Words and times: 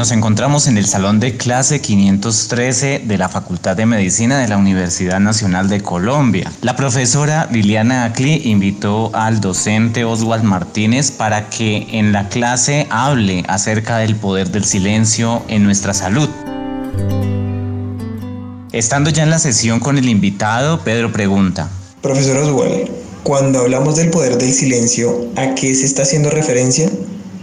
Nos 0.00 0.12
encontramos 0.12 0.66
en 0.66 0.78
el 0.78 0.86
salón 0.86 1.20
de 1.20 1.36
clase 1.36 1.82
513 1.82 3.02
de 3.04 3.18
la 3.18 3.28
Facultad 3.28 3.76
de 3.76 3.84
Medicina 3.84 4.38
de 4.38 4.48
la 4.48 4.56
Universidad 4.56 5.20
Nacional 5.20 5.68
de 5.68 5.82
Colombia. 5.82 6.50
La 6.62 6.74
profesora 6.74 7.50
Liliana 7.52 8.06
Acli 8.06 8.40
invitó 8.46 9.10
al 9.12 9.42
docente 9.42 10.06
Oswald 10.06 10.42
Martínez 10.42 11.10
para 11.10 11.50
que 11.50 11.86
en 11.98 12.12
la 12.12 12.30
clase 12.30 12.86
hable 12.88 13.44
acerca 13.46 13.98
del 13.98 14.16
poder 14.16 14.50
del 14.50 14.64
silencio 14.64 15.42
en 15.48 15.64
nuestra 15.64 15.92
salud. 15.92 16.30
Estando 18.72 19.10
ya 19.10 19.24
en 19.24 19.28
la 19.28 19.38
sesión 19.38 19.80
con 19.80 19.98
el 19.98 20.08
invitado, 20.08 20.80
Pedro 20.80 21.12
pregunta. 21.12 21.68
Profesor 22.00 22.38
Oswald, 22.38 22.88
cuando 23.22 23.58
hablamos 23.58 23.96
del 23.96 24.08
poder 24.08 24.38
del 24.38 24.54
silencio, 24.54 25.26
¿a 25.36 25.54
qué 25.54 25.74
se 25.74 25.84
está 25.84 26.04
haciendo 26.04 26.30
referencia? 26.30 26.90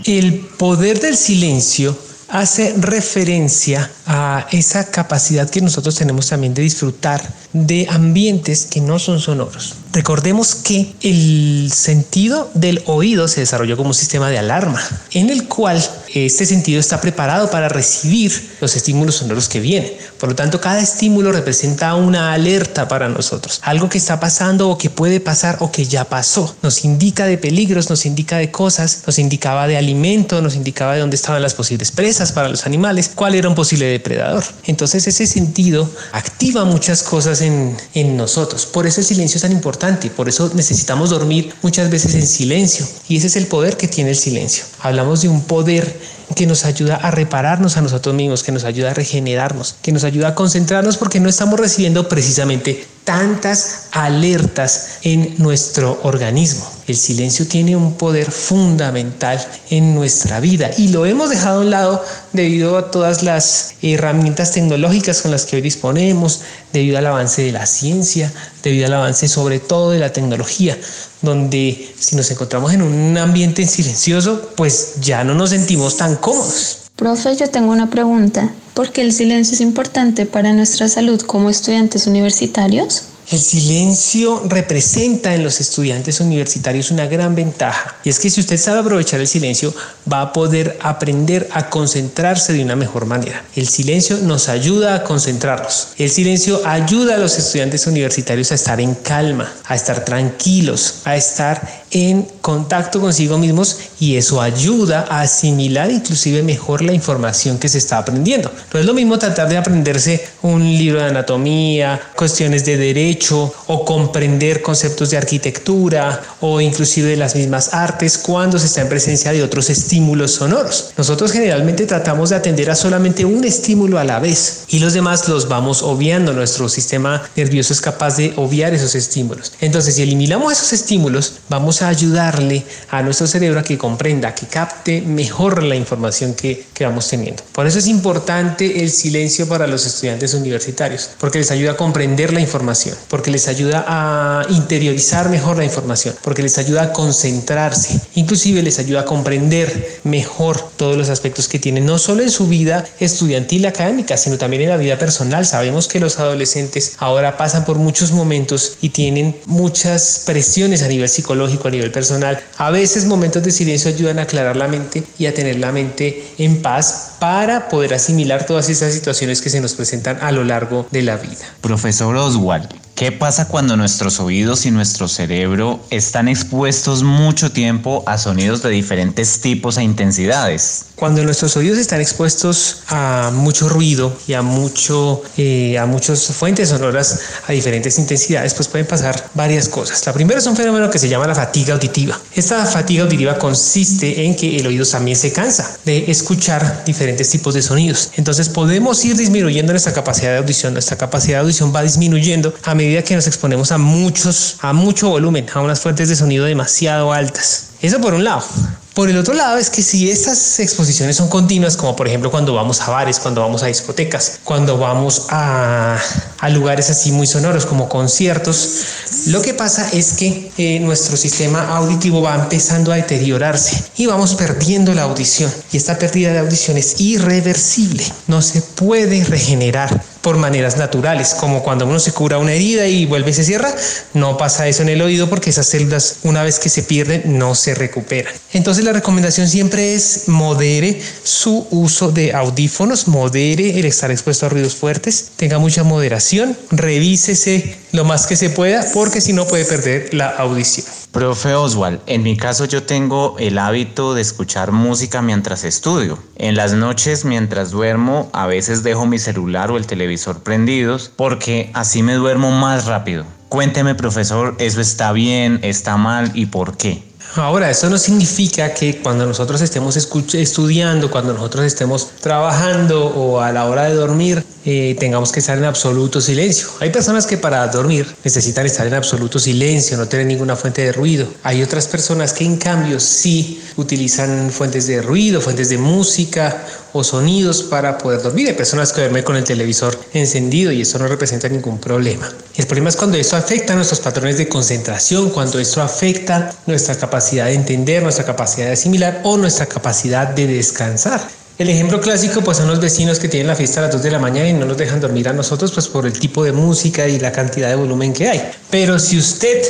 El 0.05 0.39
poder 0.58 0.99
del 0.99 1.16
silencio 1.16 1.95
hace 2.30 2.73
referencia 2.78 3.89
a 4.06 4.47
esa 4.52 4.89
capacidad 4.92 5.50
que 5.50 5.61
nosotros 5.61 5.95
tenemos 5.95 6.28
también 6.28 6.53
de 6.53 6.61
disfrutar 6.61 7.22
de 7.53 7.88
ambientes 7.89 8.66
que 8.66 8.81
no 8.81 9.00
son 9.00 9.20
sonoros. 9.20 9.75
Recordemos 9.93 10.55
que 10.55 10.93
el 11.02 11.71
sentido 11.73 12.49
del 12.53 12.83
oído 12.85 13.27
se 13.27 13.39
desarrolló 13.39 13.77
como 13.77 13.89
un 13.89 13.95
sistema 13.95 14.30
de 14.30 14.38
alarma, 14.38 14.81
en 15.11 15.30
el 15.30 15.47
cual 15.47 15.83
este 16.13 16.45
sentido 16.45 16.80
está 16.80 16.99
preparado 16.99 17.49
para 17.49 17.69
recibir 17.69 18.31
los 18.59 18.75
estímulos 18.75 19.15
sonoros 19.15 19.47
que 19.47 19.59
vienen. 19.59 19.91
Por 20.19 20.30
lo 20.30 20.35
tanto, 20.35 20.59
cada 20.59 20.80
estímulo 20.80 21.31
representa 21.31 21.95
una 21.95 22.33
alerta 22.33 22.88
para 22.88 23.08
nosotros, 23.08 23.59
algo 23.63 23.89
que 23.89 23.97
está 23.97 24.19
pasando 24.19 24.69
o 24.69 24.77
que 24.77 24.89
puede 24.89 25.19
pasar 25.19 25.58
o 25.61 25.71
que 25.71 25.85
ya 25.85 26.05
pasó. 26.05 26.55
Nos 26.61 26.83
indica 26.83 27.25
de 27.25 27.38
peligros, 27.38 27.89
nos 27.89 28.05
indica 28.05 28.38
de 28.38 28.52
cosas, 28.52 29.03
nos 29.05 29.19
indicaba 29.19 29.67
de 29.67 29.77
alimento, 29.77 30.41
nos 30.41 30.55
indicaba 30.55 30.93
de 30.95 30.99
dónde 30.99 31.15
estaban 31.15 31.41
las 31.41 31.53
posibles 31.53 31.91
presas 31.91 32.31
para 32.31 32.49
los 32.49 32.65
animales, 32.65 33.11
cuál 33.13 33.35
era 33.35 33.47
un 33.47 33.55
posible 33.55 33.85
depredador. 33.85 34.43
Entonces, 34.65 35.08
ese 35.08 35.27
sentido 35.27 35.89
activa 36.11 36.65
muchas 36.65 37.03
cosas 37.03 37.41
en, 37.41 37.77
en 37.93 38.17
nosotros. 38.17 38.65
Por 38.65 38.85
eso 38.85 39.02
el 39.02 39.08
silencio 39.08 39.38
es 39.38 39.43
tan 39.43 39.52
importante 39.52 39.77
por 40.16 40.28
eso 40.28 40.52
necesitamos 40.53 41.11
dormir 41.11 41.53
muchas 41.61 41.89
veces 41.89 42.16
en 42.16 42.25
silencio 42.25 42.86
y 43.08 43.17
ese 43.17 43.28
es 43.28 43.36
el 43.36 43.47
poder 43.47 43.78
que 43.78 43.88
tiene 43.88 44.09
el 44.11 44.16
silencio. 44.16 44.66
Hablamos 44.80 45.22
de 45.22 45.30
un 45.30 45.44
poder 45.44 46.00
que 46.36 46.45
nos 46.45 46.66
ayuda 46.66 46.95
a 46.95 47.11
repararnos 47.11 47.78
a 47.78 47.81
nosotros 47.81 48.14
mismos, 48.16 48.44
que 48.44 48.52
nos 48.52 48.64
ayuda 48.64 48.92
a 48.92 48.94
regenerarnos, 48.94 49.75
que 49.81 49.92
nos 49.92 50.03
ayuda 50.03 50.30
a 50.30 50.36
concentrarnos 50.36 50.98
porque 50.98 51.20
no 51.20 51.30
estamos 51.30 51.59
recibiendo 51.59 52.09
precisamente 52.09 52.86
tantas 53.08 53.86
alertas 53.93 54.99
en 55.02 55.36
nuestro 55.37 55.98
organismo. 56.04 56.70
El 56.87 56.98
silencio 56.98 57.48
tiene 57.48 57.73
un 57.77 57.93
poder 57.93 58.30
fundamental 58.30 59.39
en 59.70 59.95
nuestra 59.95 60.42
vida 60.42 60.71
y 60.77 60.89
lo 60.89 61.05
hemos 61.05 61.30
dejado 61.30 61.59
a 61.59 61.61
un 61.61 61.70
lado 61.70 62.04
debido 62.33 62.77
a 62.77 62.92
todas 62.92 63.23
las 63.23 63.76
herramientas 63.82 64.52
tecnológicas 64.52 65.21
con 65.21 65.32
las 65.32 65.45
que 65.45 65.55
hoy 65.55 65.61
disponemos, 65.61 66.42
debido 66.73 66.98
al 66.98 67.05
avance 67.05 67.43
de 67.43 67.54
la 67.54 67.65
ciencia, 67.65 68.30
debido 68.61 68.87
al 68.87 68.95
avance 68.95 69.30
sobre 69.30 69.59
todo 69.59 69.92
de 69.92 69.99
la 69.99 70.11
tecnología, 70.11 70.77
donde 71.21 71.95
si 71.98 72.17
nos 72.17 72.30
encontramos 72.30 72.73
en 72.73 72.82
un 72.82 73.17
ambiente 73.17 73.65
silencioso, 73.65 74.52
pues 74.58 74.95
ya 74.99 75.23
no 75.23 75.33
nos 75.33 75.52
sentimos 75.52 75.95
tan 75.95 76.17
cómodos. 76.17 76.86
Profe, 76.97 77.35
yo 77.35 77.47
tengo 77.47 77.71
una 77.71 77.91
pregunta. 77.91 78.52
¿Por 78.73 78.91
qué 78.91 79.03
el 79.03 79.13
silencio 79.13 79.53
es 79.53 79.61
importante 79.61 80.25
para 80.25 80.52
nuestra 80.53 80.87
salud 80.87 81.21
como 81.21 81.52
estudiantes 81.52 82.08
universitarios? 82.08 83.03
El 83.30 83.39
silencio 83.39 84.42
representa 84.48 85.36
en 85.36 85.43
los 85.43 85.60
estudiantes 85.60 86.21
universitarios 86.21 86.92
una 86.92 87.08
gran 87.08 87.36
ventaja 87.36 87.98
y 88.05 88.10
es 88.10 88.20
que 88.20 88.30
si 88.30 88.39
usted 88.39 88.58
sabe 88.58 88.80
aprovechar 88.80 89.20
el 89.20 89.27
silencio 89.27 89.73
va 90.11 90.21
a 90.21 90.32
poder 90.32 90.77
aprender 90.82 91.49
a 91.52 91.70
concentrarse 91.70 92.54
de 92.54 92.64
una 92.64 92.77
mejor 92.77 93.05
manera. 93.05 93.43
El 93.54 93.67
silencio 93.67 94.20
nos 94.20 94.48
ayuda 94.48 94.95
a 94.95 95.04
concentrarnos. 95.04 95.89
El 95.98 96.10
silencio 96.10 96.61
ayuda 96.65 97.15
a 97.15 97.17
los 97.17 97.38
estudiantes 97.38 97.86
universitarios 97.86 98.54
a 98.54 98.55
estar 98.55 98.80
en 98.80 98.95
calma, 98.95 99.52
a 99.65 99.76
estar 99.76 100.05
tranquilos, 100.05 101.02
a 101.04 101.17
estar 101.17 101.83
en 101.92 102.23
contacto 102.39 103.02
consigo 103.02 103.38
mismos 103.38 103.77
y 103.99 104.15
eso 104.15 104.42
ayuda 104.42 105.05
a 105.09 105.21
asimilar 105.21 105.92
inclusive 105.92 106.44
mejor 106.44 106.82
la 106.82 106.94
información 106.94 107.58
que 107.58 107.67
se 107.67 107.77
está 107.77 107.98
aprendiendo. 107.98 108.49
No 108.73 108.80
es 108.80 108.86
lo 108.86 108.94
mismo 108.94 109.20
tratar 109.20 109.49
de 109.49 109.58
aprenderse 109.58 110.26
un 110.44 110.64
libro 110.64 110.99
de 110.99 111.08
anatomía, 111.08 111.99
cuestiones 112.15 112.64
de 112.64 112.77
derecho 112.77 113.17
o 113.67 113.86
comprender 113.86 114.61
conceptos 114.61 115.10
de 115.10 115.17
arquitectura 115.17 116.22
o 116.39 116.61
inclusive 116.61 117.10
de 117.10 117.17
las 117.17 117.36
mismas 117.36 117.73
artes 117.73 118.17
cuando 118.17 118.60
se 118.60 118.67
está 118.67 118.82
en 118.82 118.89
presencia 118.89 119.32
de 119.32 119.44
otros 119.44 119.70
estímulos 119.70 120.32
sonoros. 120.32 120.92
Nosotros 120.98 121.32
generalmente 121.32 121.86
tratamos 121.86 122.30
de 122.30 122.36
atender 122.36 122.70
a 122.70 122.76
solamente 122.76 123.26
un 123.26 123.44
estímulo 123.44 124.00
a 124.00 124.04
la 124.04 124.20
vez 124.20 124.66
y 124.67 124.80
los 124.80 124.94
demás 124.94 125.27
los 125.27 125.48
vamos 125.48 125.83
obviando. 125.83 126.33
Nuestro 126.33 126.70
sistema 126.70 127.23
nervioso 127.36 127.73
es 127.73 127.82
capaz 127.82 128.18
de 128.18 128.33
obviar 128.36 128.74
esos 128.74 128.95
estímulos. 128.95 129.54
Entonces, 129.62 129.95
si 129.95 130.04
eliminamos 130.04 130.54
esos 130.54 130.74
estímulos, 130.74 131.33
vamos 131.50 131.81
a 131.81 131.88
ayudarle 131.88 132.63
a 132.89 133.01
nuestro 133.01 133.27
cerebro 133.27 133.60
a 133.60 133.63
que 133.63 133.77
comprenda, 133.77 134.36
que 134.36 134.48
capte 134.48 135.01
mejor 135.01 135.63
la 135.63 135.75
información 135.75 136.33
que, 136.33 136.66
que 136.74 136.86
vamos 136.86 137.07
teniendo. 137.07 137.44
Por 137.51 137.68
eso 137.68 137.80
es 137.80 137.88
importante 137.88 138.83
el 138.83 138.89
silencio 138.89 139.48
para 139.48 139.68
los 139.68 139.86
estudiantes 139.86 140.33
universitarios, 140.33 141.10
porque 141.19 141.39
les 141.39 141.51
ayuda 141.51 141.72
a 141.72 141.77
comprender 141.77 142.33
la 142.33 142.42
información, 142.42 142.95
porque 143.10 143.31
les 143.31 143.48
ayuda 143.48 143.86
a 143.88 144.45
interiorizar 144.50 145.30
mejor 145.30 145.57
la 145.57 145.66
información, 145.66 146.16
porque 146.24 146.42
les 146.42 146.57
ayuda 146.57 146.84
a 146.84 146.94
concentrarse, 146.94 148.00
inclusive 148.16 148.62
les 148.63 148.80
ayuda 148.80 149.01
a 149.01 149.06
comprender 149.06 150.00
mejor 150.04 150.62
todos 150.78 150.98
los 150.98 151.10
aspectos 151.10 151.48
que 151.48 151.60
tienen, 151.60 151.86
no 151.86 151.98
solo 151.98 152.24
en 152.24 152.31
su 152.31 152.48
vida 152.48 152.86
estudiantil 153.00 153.66
académica, 153.66 154.18
sino 154.18 154.38
también 154.38 154.63
en 154.63 154.69
la 154.69 154.78
vida 154.78 154.98
personal. 154.98 155.45
Sabemos 155.45 155.88
que 155.88 156.00
los 156.00 156.19
adolescentes 156.19 156.94
ahora 156.98 157.38
pasan 157.38 157.66
por 157.66 157.78
muchos 157.78 158.12
momentos 158.12 158.78
y 158.81 158.90
tienen 158.90 159.36
muchas 159.45 160.24
presiones 160.25 160.84
a 160.84 160.88
nivel 160.88 161.10
psicológico, 161.10 161.68
a 161.68 161.72
nivel 161.72 161.92
personal. 161.92 162.39
A 162.57 162.72
veces 162.72 163.06
momentos 163.06 163.44
de 163.44 163.51
silencio 163.51 163.89
ayudan 163.89 164.19
a 164.19 164.24
aclarar 164.24 164.56
la 164.56 164.68
mente 164.68 165.04
y 165.18 165.25
a 165.25 165.34
tener 165.34 165.60
la 165.60 165.72
mente 165.72 166.28
en 166.38 166.62
paz 166.62 167.12
para 167.19 167.69
poder 167.69 167.94
asimilar 167.94 168.45
todas 168.45 168.69
esas 168.69 168.94
situaciones 168.94 169.42
que 169.42 169.50
se 169.50 169.62
nos 169.62 169.74
presentan 169.74 170.19
a 170.22 170.31
lo 170.31 170.44
largo 170.44 170.88
de 170.92 171.01
la 171.01 171.18
vida. 171.18 171.45
Profesor 171.62 172.16
Oswald, 172.16 172.87
¿Qué 172.97 173.12
pasa 173.12 173.47
cuando 173.47 173.77
nuestros 173.77 174.19
oídos 174.19 174.65
y 174.65 174.71
nuestro 174.71 175.07
cerebro 175.07 175.80
están 175.91 176.27
expuestos 176.27 177.03
mucho 177.03 177.51
tiempo 177.51 178.01
a 178.07 178.18
sonidos 178.18 178.63
de 178.63 178.71
diferentes 178.71 179.39
tipos 179.39 179.77
e 179.77 179.83
intensidades? 179.83 180.87
Cuando 180.97 181.24
nuestros 181.24 181.55
oídos 181.55 181.77
están 181.77 182.01
expuestos 182.01 182.77
a 182.88 183.29
mucho 183.31 183.69
ruido 183.69 184.17
y 184.25 184.33
a, 184.33 184.41
mucho, 184.41 185.21
eh, 185.38 185.77
a 185.77 185.85
muchas 185.85 186.25
fuentes 186.25 186.69
sonoras 186.69 187.19
a 187.47 187.51
diferentes 187.51 187.99
intensidades, 187.99 188.55
pues 188.55 188.67
pueden 188.67 188.88
pasar 188.88 189.29
varias 189.35 189.69
cosas. 189.69 190.03
La 190.07 190.11
primera 190.11 190.39
es 190.39 190.47
un 190.47 190.55
fenómeno 190.55 190.89
que 190.89 190.97
se 190.97 191.07
llama 191.07 191.27
la 191.27 191.35
fatiga 191.35 191.75
auditiva. 191.75 192.19
Esta 192.33 192.65
fatiga 192.65 193.03
auditiva 193.03 193.38
consiste 193.38 194.25
en 194.25 194.35
que 194.35 194.57
el 194.57 194.65
oído 194.65 194.88
también 194.88 195.15
se 195.15 195.31
cansa 195.31 195.77
de 195.85 196.09
escuchar 196.09 196.83
diferentes 196.83 197.29
tipos 197.29 197.53
de 197.53 197.61
sonidos. 197.61 198.09
Entonces 198.15 198.50
podemos 198.50 199.05
ir 199.05 199.15
disminuyendo 199.15 199.73
nuestra 199.73 199.93
capacidad 199.93 200.31
de 200.31 200.38
audición. 200.39 200.73
Nuestra 200.73 200.97
capacidad 200.97 201.38
de 201.38 201.41
audición 201.41 201.71
va 201.75 201.83
disminuyendo 201.83 202.55
a 202.63 202.73
medida 202.73 203.03
que 203.03 203.13
nos 203.13 203.27
exponemos 203.27 203.71
a 203.71 203.77
muchos, 203.77 204.57
a 204.61 204.73
mucho 204.73 205.09
volumen, 205.09 205.45
a 205.53 205.61
unas 205.61 205.79
fuentes 205.79 206.09
de 206.09 206.15
sonido 206.15 206.45
demasiado 206.45 207.13
altas. 207.13 207.65
Eso 207.83 208.01
por 208.01 208.15
un 208.15 208.23
lado. 208.23 208.43
Por 208.97 209.11
el 209.11 209.17
otro 209.19 209.35
lado 209.35 209.59
es 209.59 209.69
que 209.69 209.83
si 209.83 210.09
estas 210.09 210.59
exposiciones 210.59 211.17
son 211.17 211.29
continuas, 211.29 211.77
como 211.77 211.95
por 211.95 212.07
ejemplo 212.07 212.31
cuando 212.31 212.55
vamos 212.55 212.81
a 212.81 212.89
bares, 212.89 213.19
cuando 213.19 213.41
vamos 213.41 213.61
a 213.61 213.67
discotecas, 213.67 214.39
cuando 214.44 214.79
vamos 214.79 215.27
a, 215.29 215.99
lugares 216.49 216.89
así 216.89 217.11
muy 217.11 217.27
sonoros 217.27 217.67
como 217.67 217.89
conciertos, 217.89 218.85
lo 219.27 219.44
que 219.44 219.53
pasa 219.53 219.88
es 219.94 220.13
que 220.13 220.51
eh, 220.57 220.79
nuestro 220.79 221.15
sistema 221.15 221.77
auditivo 221.77 222.23
va 222.23 222.33
empezando 222.33 222.91
a 222.91 222.95
deteriorarse 222.95 223.83
y 223.97 224.07
vamos 224.07 224.33
perdiendo 224.33 224.95
la 224.95 225.03
audición. 225.03 225.53
Y 225.71 225.77
esta 225.77 226.00
pérdida 226.00 226.33
de 226.33 226.39
audición 226.39 226.75
es 226.77 227.00
irreversible, 227.00 228.03
no 228.25 228.41
se 228.41 228.63
puede 228.63 229.23
regenerar 229.25 230.01
por 230.27 230.35
maneras 230.35 230.75
naturales, 230.75 231.35
como 231.39 231.63
cuando 231.63 231.85
uno 231.85 232.01
se 232.01 232.12
cura 232.12 232.38
una 232.38 232.51
herida 232.51 232.85
y 232.85 233.06
vuelve 233.06 233.31
y 233.31 233.33
se 233.33 233.45
cierra, 233.45 233.74
no 234.13 234.35
pasa 234.35 234.68
eso 234.68 234.81
en 234.81 234.89
el 234.89 235.01
oído 235.01 235.29
porque 235.29 235.51
esas 235.51 235.68
células 235.68 236.18
una 236.24 236.44
vez 236.44 236.59
que 236.59 236.68
se 236.68 236.83
pierden 236.83 237.39
no 237.39 237.56
se 237.56 237.74
recuperan. 237.74 238.33
Entonces 238.51 238.83
la 238.83 238.91
recomendación 238.91 239.47
siempre 239.47 239.94
es 239.94 240.27
modere 240.27 241.01
su 241.24 241.65
uso 241.71 242.12
de 242.12 242.33
audífonos, 242.33 243.07
modere 243.07 243.79
el 243.79 243.85
estar 243.85 244.12
expuesto 244.12 244.47
a 244.47 244.50
ruidos 244.50 244.75
fuertes, 244.75 245.31
tenga 245.38 245.59
mucha 245.59 245.83
moderación, 245.83 246.57
revísese 246.71 247.77
lo 247.94 248.03
más 248.03 248.27
que 248.27 248.35
se 248.35 248.50
pueda 248.50 248.85
porque 248.94 249.21
si 249.21 249.31
no 249.31 249.47
puede 249.47 249.63
perder 249.63 250.13
la 250.13 250.27
audición. 250.27 250.85
Profe 251.17 251.55
Oswald, 251.55 251.99
en 252.05 252.21
mi 252.21 252.37
caso 252.37 252.65
yo 252.65 252.83
tengo 252.83 253.37
el 253.39 253.57
hábito 253.57 254.13
de 254.13 254.21
escuchar 254.21 254.71
música 254.71 255.23
mientras 255.23 255.63
estudio. 255.63 256.19
En 256.35 256.55
las 256.55 256.73
noches 256.73 257.25
mientras 257.25 257.71
duermo 257.71 258.29
a 258.33 258.45
veces 258.45 258.83
dejo 258.83 259.07
mi 259.07 259.17
celular 259.17 259.71
o 259.71 259.77
el 259.77 259.87
televisor 259.87 260.43
prendidos 260.43 261.11
porque 261.15 261.71
así 261.73 262.03
me 262.03 262.13
duermo 262.13 262.51
más 262.51 262.85
rápido. 262.85 263.25
Cuénteme 263.49 263.95
profesor, 263.95 264.55
¿eso 264.59 264.79
está 264.79 265.11
bien, 265.11 265.59
está 265.63 265.97
mal 265.97 266.29
y 266.35 266.45
por 266.45 266.77
qué? 266.77 267.03
Ahora, 267.44 267.69
eso 267.69 267.89
no 267.89 267.98
significa 267.98 268.74
que 268.74 269.00
cuando 269.00 269.25
nosotros 269.25 269.62
estemos 269.62 269.95
estudiando, 269.95 271.12
cuando 271.12 271.34
nosotros 271.34 271.66
estemos 271.66 272.10
trabajando 272.19 273.06
o 273.07 273.39
a 273.39 273.51
la 273.51 273.66
hora 273.66 273.84
de 273.84 273.94
dormir, 273.94 274.44
eh, 274.66 274.95
tengamos 275.00 275.31
que 275.31 275.39
estar 275.39 275.57
en 275.57 275.66
absoluto 275.66 276.19
silencio. 276.19 276.68
Hay 276.80 276.89
personas 276.89 277.25
que 277.25 277.38
para 277.38 277.66
dormir 277.68 278.07
necesitan 278.24 278.66
estar 278.66 278.88
en 278.88 278.95
absoluto 278.95 279.39
silencio, 279.39 279.98
no 279.98 280.07
tener 280.07 280.25
ninguna 280.25 280.56
fuente 280.56 280.81
de 280.81 280.92
ruido. 280.92 281.28
Hay 281.44 281.63
otras 281.63 281.88
personas 281.88 282.34
que 282.34 282.44
en 282.44 282.57
cambio 282.57 283.00
sí 283.00 283.62
utilizan 283.78 284.50
fuentes 284.51 284.88
de 284.88 285.01
ruido, 285.01 285.39
fuentes 285.39 285.69
de 285.69 285.78
música 285.78 286.66
o 286.94 287.04
sonidos 287.04 287.63
para 287.63 287.98
poder 287.98 288.22
dormir. 288.22 288.48
Hay 288.48 288.54
personas 288.54 288.92
que 288.92 289.01
duermen 289.01 289.24
con 289.24 289.36
el 289.36 289.44
televisor 289.44 289.98
encendido 290.13 290.72
y 290.72 290.81
eso 290.81 291.00
no 291.00 291.07
representa 291.07 291.50
ningún 291.50 291.80
problema. 291.80 292.30
El 292.56 292.66
problema 292.66 292.89
es 292.89 292.95
cuando 292.95 293.18
esto 293.18 293.36
afecta 293.36 293.75
nuestros 293.75 294.00
patrones 294.00 294.38
de 294.38 294.48
concentración, 294.48 295.30
cuando 295.30 295.60
esto 295.60 295.81
afecta 295.81 296.54
nuestra 296.66 296.95
capacidad 296.95 297.45
de 297.45 297.54
entender, 297.54 298.04
nuestra 298.04 298.25
capacidad 298.25 298.68
de 298.68 298.74
asimilar 298.74 299.22
o 299.24 299.38
nuestra 299.38 299.66
capacidad 299.66 300.28
de 300.28 300.48
descansar. 300.48 301.28
El 301.57 301.69
ejemplo 301.69 302.00
clásico 302.00 302.42
pues 302.42 302.57
son 302.57 302.68
los 302.68 302.80
vecinos 302.80 303.18
que 303.18 303.28
tienen 303.28 303.48
la 303.48 303.56
fiesta 303.56 303.80
a 303.80 303.84
las 303.84 303.94
2 303.94 304.04
de 304.04 304.12
la 304.12 304.19
mañana 304.19 304.48
y 304.48 304.54
no 304.54 304.68
nos 304.68 304.78
dejan 304.78 305.01
dormir 305.01 305.28
a 305.28 305.34
nosotros 305.34 305.72
pues 305.72 305.88
por 305.88 306.06
el 306.06 306.13
tipo 306.13 306.44
de 306.44 306.51
música 306.51 307.07
y 307.07 307.19
la 307.19 307.31
cantidad 307.31 307.69
de 307.69 307.75
volumen 307.75 308.13
que 308.13 308.30
hay. 308.30 308.51
Pero 308.69 309.00
si 309.00 309.18
usted 309.18 309.63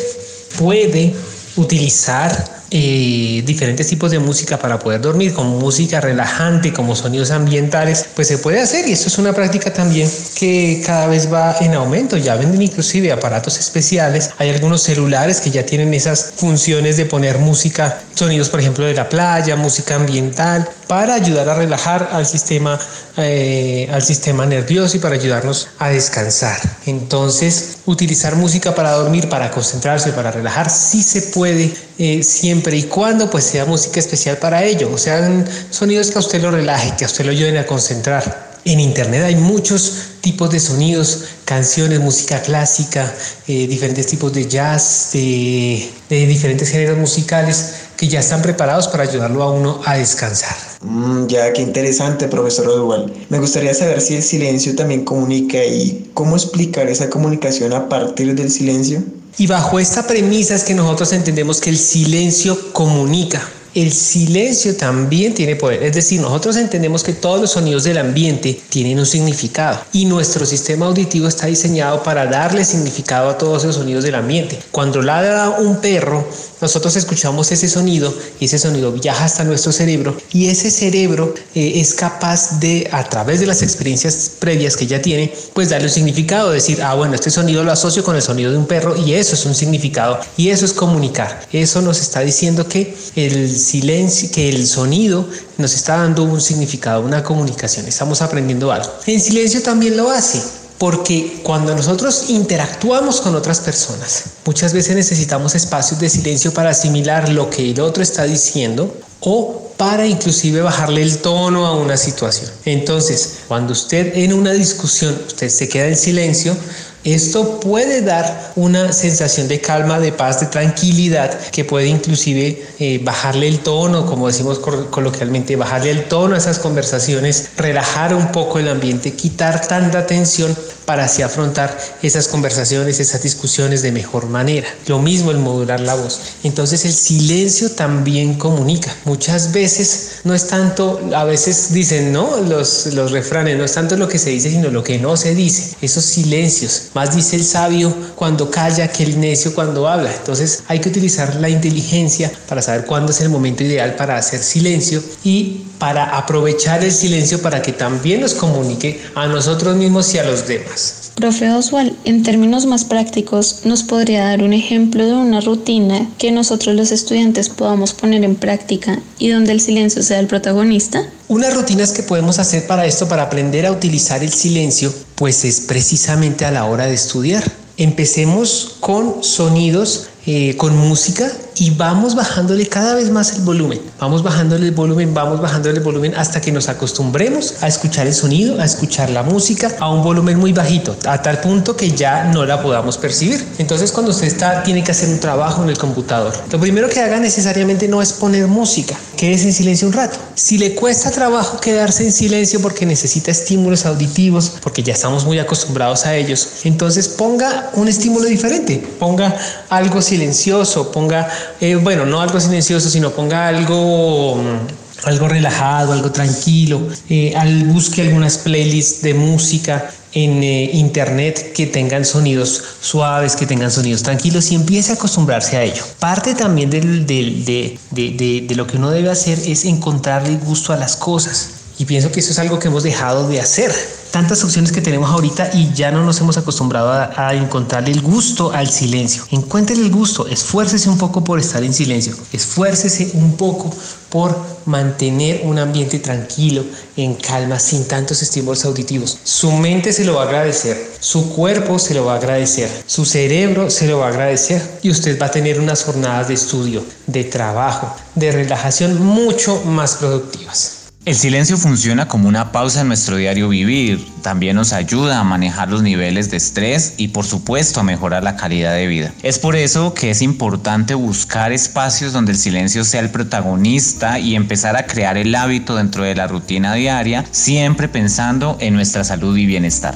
puede 0.58 1.16
utilizar 1.56 2.57
eh, 2.70 3.44
diferentes 3.46 3.88
tipos 3.88 4.12
de 4.12 4.20
música 4.20 4.60
para 4.60 4.78
poder 4.80 5.02
dormir, 5.02 5.34
como 5.34 5.60
música 5.60 6.02
relajante, 6.02 6.74
como 6.74 6.96
sonidos 6.96 7.32
ambientales, 7.32 8.06
pues 8.16 8.28
se 8.28 8.38
puede 8.38 8.60
hacer 8.60 8.88
y 8.88 8.92
esto 8.92 9.08
es 9.08 9.18
una 9.18 9.34
práctica 9.34 9.72
también 9.72 10.10
que 10.36 10.82
cada 10.86 11.08
vez 11.08 11.32
va 11.32 11.56
en 11.62 11.74
aumento. 11.76 12.18
Ya 12.18 12.36
venden 12.36 12.62
inclusive 12.62 13.12
aparatos 13.12 13.58
especiales. 13.58 14.32
Hay 14.38 14.50
algunos 14.50 14.82
celulares 14.82 15.40
que 15.40 15.52
ya 15.52 15.66
tienen 15.66 15.94
esas 15.94 16.34
funciones 16.36 16.98
de 16.98 17.06
poner 17.06 17.38
música, 17.38 18.02
sonidos 18.16 18.50
por 18.50 18.60
ejemplo 18.60 18.86
de 18.86 18.94
la 18.94 19.10
playa, 19.10 19.56
música 19.56 19.96
ambiental, 19.96 20.68
para 20.88 21.14
ayudar 21.14 21.50
a 21.50 21.56
relajar 21.56 22.10
al 22.12 22.26
sistema, 22.26 22.80
eh, 23.18 23.90
al 23.92 24.02
sistema 24.02 24.46
nervioso 24.46 24.98
y 24.98 25.00
para 25.00 25.16
ayudarnos 25.16 25.68
a 25.80 25.90
descansar. 25.90 26.58
Entonces, 26.86 27.78
utilizar 27.86 28.36
música 28.36 28.74
para 28.74 28.92
dormir, 28.92 29.30
para 29.30 29.52
concentrarse, 29.52 30.12
para 30.12 30.32
relajar, 30.32 30.70
sí 30.70 31.04
se 31.04 31.24
puede 31.24 31.74
eh, 31.98 32.24
siempre 32.24 32.78
y 32.78 32.84
cuando 32.84 33.30
pues 33.30 33.44
sea 33.44 33.66
música 33.66 34.00
especial 34.00 34.38
para 34.38 34.64
ello, 34.64 34.90
o 34.94 34.98
sean 34.98 35.46
sonidos 35.70 36.10
que 36.12 36.18
a 36.18 36.20
usted 36.20 36.42
lo 36.42 36.52
relaje, 36.52 36.94
que 36.98 37.06
a 37.06 37.08
usted 37.08 37.26
lo 37.26 37.32
ayuden 37.32 37.58
a 37.58 37.66
concentrar. 37.66 38.48
En 38.66 38.82
internet 38.82 39.24
hay 39.24 39.36
muchos 39.36 39.94
tipos 40.20 40.50
de 40.52 40.60
sonidos, 40.60 41.24
canciones, 41.46 42.02
música 42.02 42.42
clásica, 42.42 43.14
eh, 43.48 43.66
diferentes 43.66 44.08
tipos 44.08 44.34
de 44.34 44.46
jazz, 44.46 45.12
de, 45.14 45.90
diferentes 46.10 46.70
géneros 46.70 46.98
musicales 46.98 47.87
que 47.98 48.08
ya 48.08 48.20
están 48.20 48.42
preparados 48.42 48.88
para 48.88 49.04
ayudarlo 49.04 49.44
a 49.44 49.52
uno 49.52 49.82
a 49.86 49.96
descansar. 49.96 50.56
Mm, 50.82 51.26
ya, 51.26 51.52
qué 51.52 51.64
interesante, 51.64 52.28
profesor 52.28 52.70
Odwell. 52.70 53.12
Me 53.30 53.40
gustaría 53.40 53.74
saber 53.74 54.00
si 54.02 54.16
el 54.16 54.24
silencio 54.24 54.76
también 54.76 55.04
comunica 55.04 55.64
y 55.66 56.12
cómo 56.14 56.36
explicar 56.36 56.88
esa 56.88 57.10
comunicación 57.10 57.74
a 57.74 57.90
partir 57.90 58.36
del 58.36 58.52
silencio. 58.52 59.04
Y 59.40 59.48
bajo 59.48 59.80
esta 59.80 60.06
premisa 60.06 60.56
es 60.56 60.64
que 60.64 60.74
nosotros 60.74 61.12
entendemos 61.14 61.60
que 61.60 61.72
el 61.72 61.78
silencio 61.78 62.72
comunica. 62.72 63.42
El 63.78 63.94
silencio 63.94 64.76
también 64.76 65.36
tiene 65.36 65.56
poder, 65.56 65.84
es 65.84 65.94
decir, 65.94 66.20
nosotros 66.20 66.56
entendemos 66.56 67.04
que 67.04 67.14
todos 67.14 67.40
los 67.40 67.52
sonidos 67.52 67.84
del 67.84 68.00
ambiente 68.00 68.60
tienen 68.70 68.98
un 68.98 69.06
significado 69.06 69.80
y 69.94 70.06
nuestro 70.06 70.48
sistema 70.48 70.88
auditivo 70.88 71.28
está 71.28 71.46
diseñado 71.46 72.02
para 72.02 72.26
darle 72.26 72.66
significado 72.66 73.30
a 73.30 73.38
todos 73.38 73.62
esos 73.62 73.76
sonidos 73.76 74.04
del 74.04 74.16
ambiente. 74.16 74.58
Cuando 74.72 75.04
ladra 75.04 75.52
un 75.60 75.80
perro, 75.80 76.28
nosotros 76.60 76.96
escuchamos 76.96 77.52
ese 77.52 77.70
sonido 77.70 78.12
y 78.40 78.46
ese 78.46 78.58
sonido 78.58 78.92
viaja 78.94 79.26
hasta 79.26 79.44
nuestro 79.44 79.72
cerebro 79.72 80.18
y 80.34 80.48
ese 80.48 80.72
cerebro 80.72 81.36
eh, 81.54 81.74
es 81.76 81.94
capaz 81.94 82.60
de, 82.60 82.90
a 82.92 83.08
través 83.08 83.42
de 83.42 83.46
las 83.46 83.62
experiencias 83.62 84.32
previas 84.40 84.76
que 84.76 84.88
ya 84.88 85.04
tiene, 85.04 85.32
pues 85.54 85.70
darle 85.70 85.86
un 85.86 85.94
significado, 85.94 86.50
decir, 86.50 86.82
ah, 86.82 86.96
bueno, 86.96 87.14
este 87.14 87.30
sonido 87.30 87.64
lo 87.64 87.72
asocio 87.72 88.04
con 88.04 88.16
el 88.16 88.24
sonido 88.24 88.52
de 88.52 88.58
un 88.58 88.66
perro 88.66 88.98
y 88.98 89.14
eso 89.14 89.36
es 89.36 89.46
un 89.46 89.54
significado 89.54 90.20
y 90.36 90.50
eso 90.50 90.66
es 90.66 90.74
comunicar. 90.74 91.46
Eso 91.54 91.84
nos 91.84 92.02
está 92.02 92.22
diciendo 92.22 92.68
que 92.68 92.96
el 93.16 93.67
silencio, 93.68 94.32
que 94.32 94.50
el 94.50 94.66
sonido 94.66 95.28
nos 95.58 95.74
está 95.74 95.98
dando 95.98 96.24
un 96.24 96.42
significado, 96.42 97.02
una 97.02 97.24
comunicación, 97.24 97.86
estamos 97.88 98.22
aprendiendo 98.22 98.72
algo. 98.72 98.90
En 99.06 99.20
silencio 99.20 99.62
también 99.62 99.98
lo 99.98 100.10
hace 100.10 100.42
porque 100.78 101.40
cuando 101.44 101.76
nosotros 101.76 102.30
interactuamos 102.30 103.22
con 103.22 103.36
otras 103.36 103.60
personas, 103.60 104.24
muchas 104.46 104.74
veces 104.74 104.96
necesitamos 104.96 105.56
espacios 105.56 106.00
de 106.00 106.10
silencio 106.10 106.54
para 106.54 106.70
asimilar 106.70 107.30
lo 107.30 107.50
que 107.50 107.72
el 107.72 107.80
otro 107.80 108.04
está 108.04 108.24
diciendo 108.24 108.96
o 109.22 109.72
para 109.78 110.06
inclusive 110.06 110.62
bajarle 110.62 111.02
el 111.02 111.18
tono 111.20 111.66
a 111.66 111.76
una 111.76 111.98
situación. 111.98 112.52
Entonces, 112.66 113.40
cuando 113.48 113.74
usted 113.74 114.16
en 114.18 114.34
una 114.34 114.52
discusión, 114.52 115.20
usted 115.28 115.50
se 115.50 115.68
queda 115.68 115.88
en 115.88 115.98
silencio, 115.98 116.56
esto 117.04 117.60
puede 117.60 118.02
dar 118.02 118.52
una 118.56 118.92
sensación 118.92 119.48
de 119.48 119.62
calma, 119.62 120.00
de 120.00 120.12
paz, 120.12 120.42
de 120.42 120.48
tranquilidad, 120.48 121.40
que 121.52 121.64
puede 121.64 121.88
inclusive 121.88 122.66
eh, 122.80 123.00
bajarle 123.04 123.48
el 123.48 123.60
tono, 123.60 124.06
como 124.06 124.28
decimos 124.28 124.60
coloquialmente, 124.60 125.56
bajarle 125.56 125.92
el 125.92 126.06
tono 126.06 126.36
a 126.36 126.38
esas 126.38 126.60
conversaciones, 126.60 127.52
relajar 127.56 128.14
un 128.14 128.32
poco 128.32 128.60
el 128.60 128.68
ambiente, 128.68 129.14
quitar 129.14 129.66
tanta 129.68 130.06
tensión 130.06 130.56
para 130.88 131.04
así 131.04 131.22
afrontar 131.22 131.78
esas 132.02 132.30
conversaciones, 132.30 133.02
esas 133.02 133.22
discusiones 133.22 133.82
de 133.82 133.92
mejor 133.92 134.28
manera. 134.30 134.70
Lo 134.86 135.00
mismo 135.00 135.32
el 135.32 135.38
modular 135.38 135.82
la 135.82 135.96
voz. 135.96 136.18
Entonces 136.46 136.86
el 136.86 136.94
silencio 136.94 137.72
también 137.72 138.36
comunica. 138.36 138.96
Muchas 139.04 139.52
veces 139.52 140.22
no 140.24 140.34
es 140.34 140.48
tanto, 140.48 141.02
a 141.14 141.26
veces 141.26 141.74
dicen, 141.74 142.14
¿no? 142.14 142.38
Los, 142.38 142.86
los 142.94 143.12
refranes, 143.12 143.58
no 143.58 143.66
es 143.66 143.74
tanto 143.74 143.98
lo 143.98 144.08
que 144.08 144.18
se 144.18 144.30
dice, 144.30 144.50
sino 144.50 144.70
lo 144.70 144.82
que 144.82 144.98
no 144.98 145.18
se 145.18 145.36
dice. 145.36 145.76
Esos 145.82 146.06
silencios. 146.06 146.84
Más 146.94 147.14
dice 147.14 147.36
el 147.36 147.44
sabio 147.44 147.94
cuando 148.16 148.50
calla 148.50 148.88
que 148.88 149.04
el 149.04 149.20
necio 149.20 149.54
cuando 149.54 149.90
habla. 149.90 150.16
Entonces 150.16 150.64
hay 150.70 150.80
que 150.80 150.88
utilizar 150.88 151.36
la 151.36 151.50
inteligencia 151.50 152.32
para 152.48 152.62
saber 152.62 152.86
cuándo 152.86 153.12
es 153.12 153.20
el 153.20 153.28
momento 153.28 153.62
ideal 153.62 153.98
para 153.98 154.16
hacer 154.16 154.42
silencio 154.42 155.04
y 155.26 155.66
para 155.80 156.18
aprovechar 156.18 156.84
el 156.84 156.92
silencio 156.92 157.42
para 157.42 157.62
que 157.62 157.74
también 157.74 158.22
nos 158.22 158.34
comunique 158.34 159.02
a 159.16 159.28
nosotros 159.28 159.76
mismos 159.76 160.14
y 160.14 160.20
a 160.20 160.24
los 160.24 160.48
demás. 160.48 160.77
Profe 161.18 161.50
Oswald, 161.50 161.96
en 162.06 162.22
términos 162.22 162.68
más 162.68 162.86
prácticos, 162.86 163.62
¿nos 163.64 163.82
podría 163.82 164.26
dar 164.26 164.44
un 164.44 164.54
ejemplo 164.54 165.04
de 165.04 165.14
una 165.14 165.42
rutina 165.42 166.08
que 166.20 166.32
nosotros 166.32 166.76
los 166.76 166.92
estudiantes 166.92 167.50
podamos 167.50 167.96
poner 167.96 168.24
en 168.24 168.36
práctica 168.36 169.00
y 169.18 169.30
donde 169.30 169.52
el 169.52 169.60
silencio 169.60 170.04
sea 170.04 170.20
el 170.20 170.28
protagonista? 170.28 171.10
Unas 171.28 171.56
rutinas 171.56 171.92
que 171.92 172.04
podemos 172.04 172.38
hacer 172.38 172.68
para 172.68 172.86
esto, 172.86 173.08
para 173.08 173.24
aprender 173.24 173.66
a 173.66 173.72
utilizar 173.72 174.22
el 174.22 174.32
silencio, 174.32 174.94
pues 175.16 175.44
es 175.44 175.62
precisamente 175.62 176.46
a 176.46 176.52
la 176.52 176.66
hora 176.66 176.86
de 176.86 176.94
estudiar. 176.94 177.44
Empecemos 177.78 178.76
con 178.80 179.24
sonidos, 179.24 180.10
eh, 180.28 180.56
con 180.56 180.78
música 180.78 181.32
y 181.60 181.72
vamos 181.72 182.16
bajándole 182.16 182.68
cada 182.68 182.96
vez 182.96 183.10
más 183.10 183.34
el 183.34 183.42
volumen. 183.42 183.82
Vamos 184.00 184.24
bajándole 184.24 184.68
el 184.68 184.74
volumen, 184.74 185.14
vamos 185.14 185.42
bajándole 185.42 185.78
el 185.78 185.84
volumen 185.84 186.14
hasta 186.16 186.42
que 186.42 186.52
nos 186.52 186.70
acostumbremos 186.70 187.56
a 187.62 187.68
escuchar 187.68 188.08
el 188.08 188.14
sonido, 188.14 188.60
a 188.60 188.66
escuchar 188.66 189.10
la 189.10 189.24
música 189.24 189.72
a 189.80 189.90
un 189.92 190.04
volumen 190.04 190.38
muy 190.38 190.54
bajito, 190.54 190.96
a 191.06 191.22
tal 191.22 191.40
punto 191.40 191.76
que 191.76 191.92
ya 191.92 192.26
no 192.26 192.46
la 192.46 192.62
podamos 192.62 192.98
percibir. 192.98 193.46
Entonces 193.58 193.92
cuando 193.92 194.12
usted 194.12 194.28
está, 194.28 194.64
tiene 194.64 194.84
que 194.84 194.92
hacer 194.92 195.10
un 195.10 195.20
trabajo 195.20 195.64
en 195.64 195.70
el 195.70 195.78
computador, 195.78 196.34
lo 196.52 196.60
primero 196.60 196.90
que 196.90 197.00
haga 197.00 197.20
necesariamente 197.20 197.88
no 197.88 198.02
es 198.02 198.14
poner 198.14 198.48
música, 198.48 198.96
quédese 199.16 199.46
en 199.46 199.54
silencio 199.54 199.88
un 199.88 199.94
rato. 199.94 200.18
Si 200.36 200.58
le 200.58 200.76
cuesta 200.76 201.12
trabajo 201.12 201.60
quedarse 201.60 202.04
en 202.04 202.12
silencio 202.12 202.62
porque 202.62 202.86
necesita 202.86 203.32
estímulos 203.32 203.86
auditivos, 203.86 204.54
porque 204.62 204.84
ya 204.84 204.94
estamos 204.94 205.26
muy 205.26 205.40
acostumbrados 205.40 206.06
a 206.06 206.16
ellos, 206.16 206.48
entonces 206.64 207.08
ponga 207.08 207.72
un 207.74 207.88
estímulo 207.88 208.26
diferente, 208.26 208.78
ponga 209.00 209.36
algo 209.70 210.02
silencioso, 210.02 210.92
ponga, 210.92 211.28
eh, 211.60 211.76
bueno, 211.76 212.06
no 212.06 212.22
algo 212.22 212.40
silencioso, 212.40 212.90
sino 212.90 213.12
ponga 213.12 213.48
algo 213.48 214.36
mm, 214.36 214.88
algo 215.04 215.28
relajado, 215.28 215.94
algo 215.94 216.12
tranquilo, 216.12 216.82
eh, 217.10 217.34
al 217.36 217.66
busque 217.66 218.02
algunas 218.02 218.40
playlists 218.40 219.02
de 219.02 219.14
música 219.14 219.90
en 220.14 220.42
eh, 220.42 220.72
internet 220.74 221.54
que 221.54 221.68
tengan 221.68 222.04
sonidos 222.06 222.64
suaves, 222.82 223.36
que 223.36 223.46
tengan 223.46 223.70
sonidos 223.72 224.04
tranquilos 224.04 224.52
y 224.52 224.56
empiece 224.56 224.92
a 224.92 224.96
acostumbrarse 224.96 225.58
a 225.58 225.64
ello. 225.64 225.84
Parte 226.00 226.34
también 226.34 226.70
de, 226.70 227.78
de, 227.92 228.56
lo 228.56 228.66
que 228.66 228.78
uno 228.78 228.90
debe 228.90 229.10
hacer 229.10 229.40
es 229.40 229.66
encontrarle 229.66 230.38
gusto 230.38 230.74
a 230.74 230.78
las 230.78 230.96
cosas. 230.96 231.50
Y 231.78 231.86
pienso 231.86 232.12
que 232.12 232.22
eso 232.22 232.32
es 232.32 232.40
algo 232.40 232.58
que 232.58 232.70
hemos 232.70 232.82
dejado 232.82 233.28
de 233.28 233.40
hacer 233.40 233.72
tantas 234.12 234.44
opciones 234.44 234.72
que 234.72 234.82
tenemos 234.82 235.10
ahorita 235.10 235.52
y 235.54 235.74
ya 235.74 235.92
no 235.92 236.04
nos 236.04 236.20
hemos 236.22 236.38
acostumbrado 236.38 236.92
a, 236.92 237.34
encontrarle 237.34 237.92
el 237.92 238.02
gusto 238.02 238.52
al 238.52 238.70
silencio. 238.70 239.24
Encuentre 239.32 239.76
el 239.76 239.92
gusto, 239.92 240.28
esfuércese 240.28 240.90
un 240.90 240.98
poco 240.98 241.24
por 241.24 241.40
estar 241.40 241.64
en 241.64 241.74
silencio, 241.74 242.16
esfuércese 242.34 243.12
un 243.14 243.34
poco 243.34 243.74
por 244.10 244.38
mantener 244.66 245.42
un 245.44 245.60
ambiente 245.60 246.00
tranquilo, 246.00 246.64
en 246.96 247.16
calma, 247.16 247.60
sin 247.60 247.88
tantos 247.88 248.22
estímulos 248.22 248.66
auditivos. 248.66 249.20
Su 249.24 249.52
mente 249.52 249.94
se 249.94 250.04
lo 250.04 250.16
va 250.16 250.24
a 250.24 250.26
agradecer, 250.26 250.92
su 251.00 251.30
cuerpo 251.30 251.78
se 251.80 251.94
lo 251.94 252.06
va 252.06 252.14
a 252.14 252.18
agradecer, 252.18 252.70
su 252.86 253.06
cerebro 253.06 253.70
se 253.70 253.88
lo 253.88 254.00
va 254.00 254.08
a 254.08 254.10
agradecer 254.10 254.80
y 254.82 254.90
usted 254.90 255.20
va 255.22 255.28
a 255.28 255.32
tener 255.32 255.60
unas 255.60 255.84
jornadas 255.84 256.28
de 256.30 256.34
estudio, 256.34 256.84
de 257.06 257.24
trabajo, 257.24 257.96
de 258.16 258.32
relajación 258.32 259.04
mucho 259.04 259.62
más 259.66 259.96
productivas. 259.96 260.77
El 261.08 261.16
silencio 261.16 261.56
funciona 261.56 262.10
como 262.10 262.28
una 262.28 262.52
pausa 262.52 262.82
en 262.82 262.90
nuestro 262.90 263.16
diario 263.16 263.48
vivir, 263.48 264.06
también 264.24 264.58
nos 264.58 264.74
ayuda 264.74 265.22
a 265.22 265.24
manejar 265.24 265.70
los 265.70 265.82
niveles 265.82 266.30
de 266.30 266.36
estrés 266.36 266.96
y 266.98 267.08
por 267.08 267.24
supuesto 267.24 267.80
a 267.80 267.84
mejorar 267.84 268.24
la 268.26 268.36
calidad 268.36 268.74
de 268.74 268.88
vida. 268.88 269.14
Es 269.24 269.40
por 269.40 269.56
eso 269.56 269.94
que 269.94 270.10
es 270.10 270.22
importante 270.22 270.96
buscar 270.96 271.54
espacios 271.54 272.12
donde 272.12 272.34
el 272.34 272.38
silencio 272.38 272.84
sea 272.84 273.00
el 273.00 273.10
protagonista 273.10 274.20
y 274.20 274.36
empezar 274.36 274.76
a 274.76 274.86
crear 274.86 275.16
el 275.16 275.34
hábito 275.34 275.78
dentro 275.78 276.04
de 276.04 276.14
la 276.14 276.28
rutina 276.28 276.74
diaria, 276.74 277.24
siempre 277.32 277.88
pensando 277.88 278.58
en 278.60 278.74
nuestra 278.74 279.06
salud 279.06 279.38
y 279.38 279.46
bienestar. 279.46 279.96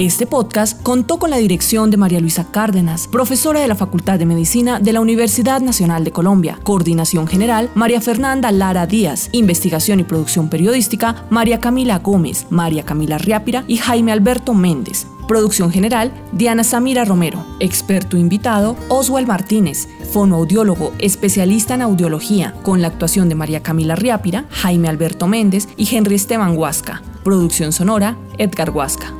Este 0.00 0.24
podcast 0.24 0.82
contó 0.82 1.18
con 1.18 1.28
la 1.28 1.36
dirección 1.36 1.90
de 1.90 1.98
María 1.98 2.20
Luisa 2.20 2.50
Cárdenas, 2.50 3.06
profesora 3.06 3.60
de 3.60 3.68
la 3.68 3.74
Facultad 3.74 4.18
de 4.18 4.24
Medicina 4.24 4.80
de 4.80 4.94
la 4.94 5.02
Universidad 5.02 5.60
Nacional 5.60 6.04
de 6.04 6.10
Colombia. 6.10 6.58
Coordinación 6.62 7.26
General, 7.26 7.70
María 7.74 8.00
Fernanda 8.00 8.50
Lara 8.50 8.86
Díaz. 8.86 9.28
Investigación 9.32 10.00
y 10.00 10.04
producción 10.04 10.48
periodística, 10.48 11.26
María 11.28 11.60
Camila 11.60 11.98
Gómez, 11.98 12.46
María 12.48 12.82
Camila 12.82 13.18
Riápira 13.18 13.64
y 13.66 13.76
Jaime 13.76 14.10
Alberto 14.10 14.54
Méndez. 14.54 15.06
Producción 15.28 15.70
general, 15.70 16.14
Diana 16.32 16.64
Samira 16.64 17.04
Romero. 17.04 17.44
Experto 17.60 18.16
invitado, 18.16 18.76
Oswald 18.88 19.28
Martínez, 19.28 19.86
fonoaudiólogo, 20.14 20.94
especialista 20.98 21.74
en 21.74 21.82
audiología, 21.82 22.54
con 22.62 22.80
la 22.80 22.88
actuación 22.88 23.28
de 23.28 23.34
María 23.34 23.62
Camila 23.62 23.96
Riápira, 23.96 24.46
Jaime 24.48 24.88
Alberto 24.88 25.26
Méndez 25.26 25.68
y 25.76 25.94
Henry 25.94 26.14
Esteban 26.14 26.56
Huasca. 26.56 27.02
Producción 27.22 27.72
sonora, 27.72 28.16
Edgar 28.38 28.70
Huasca. 28.70 29.19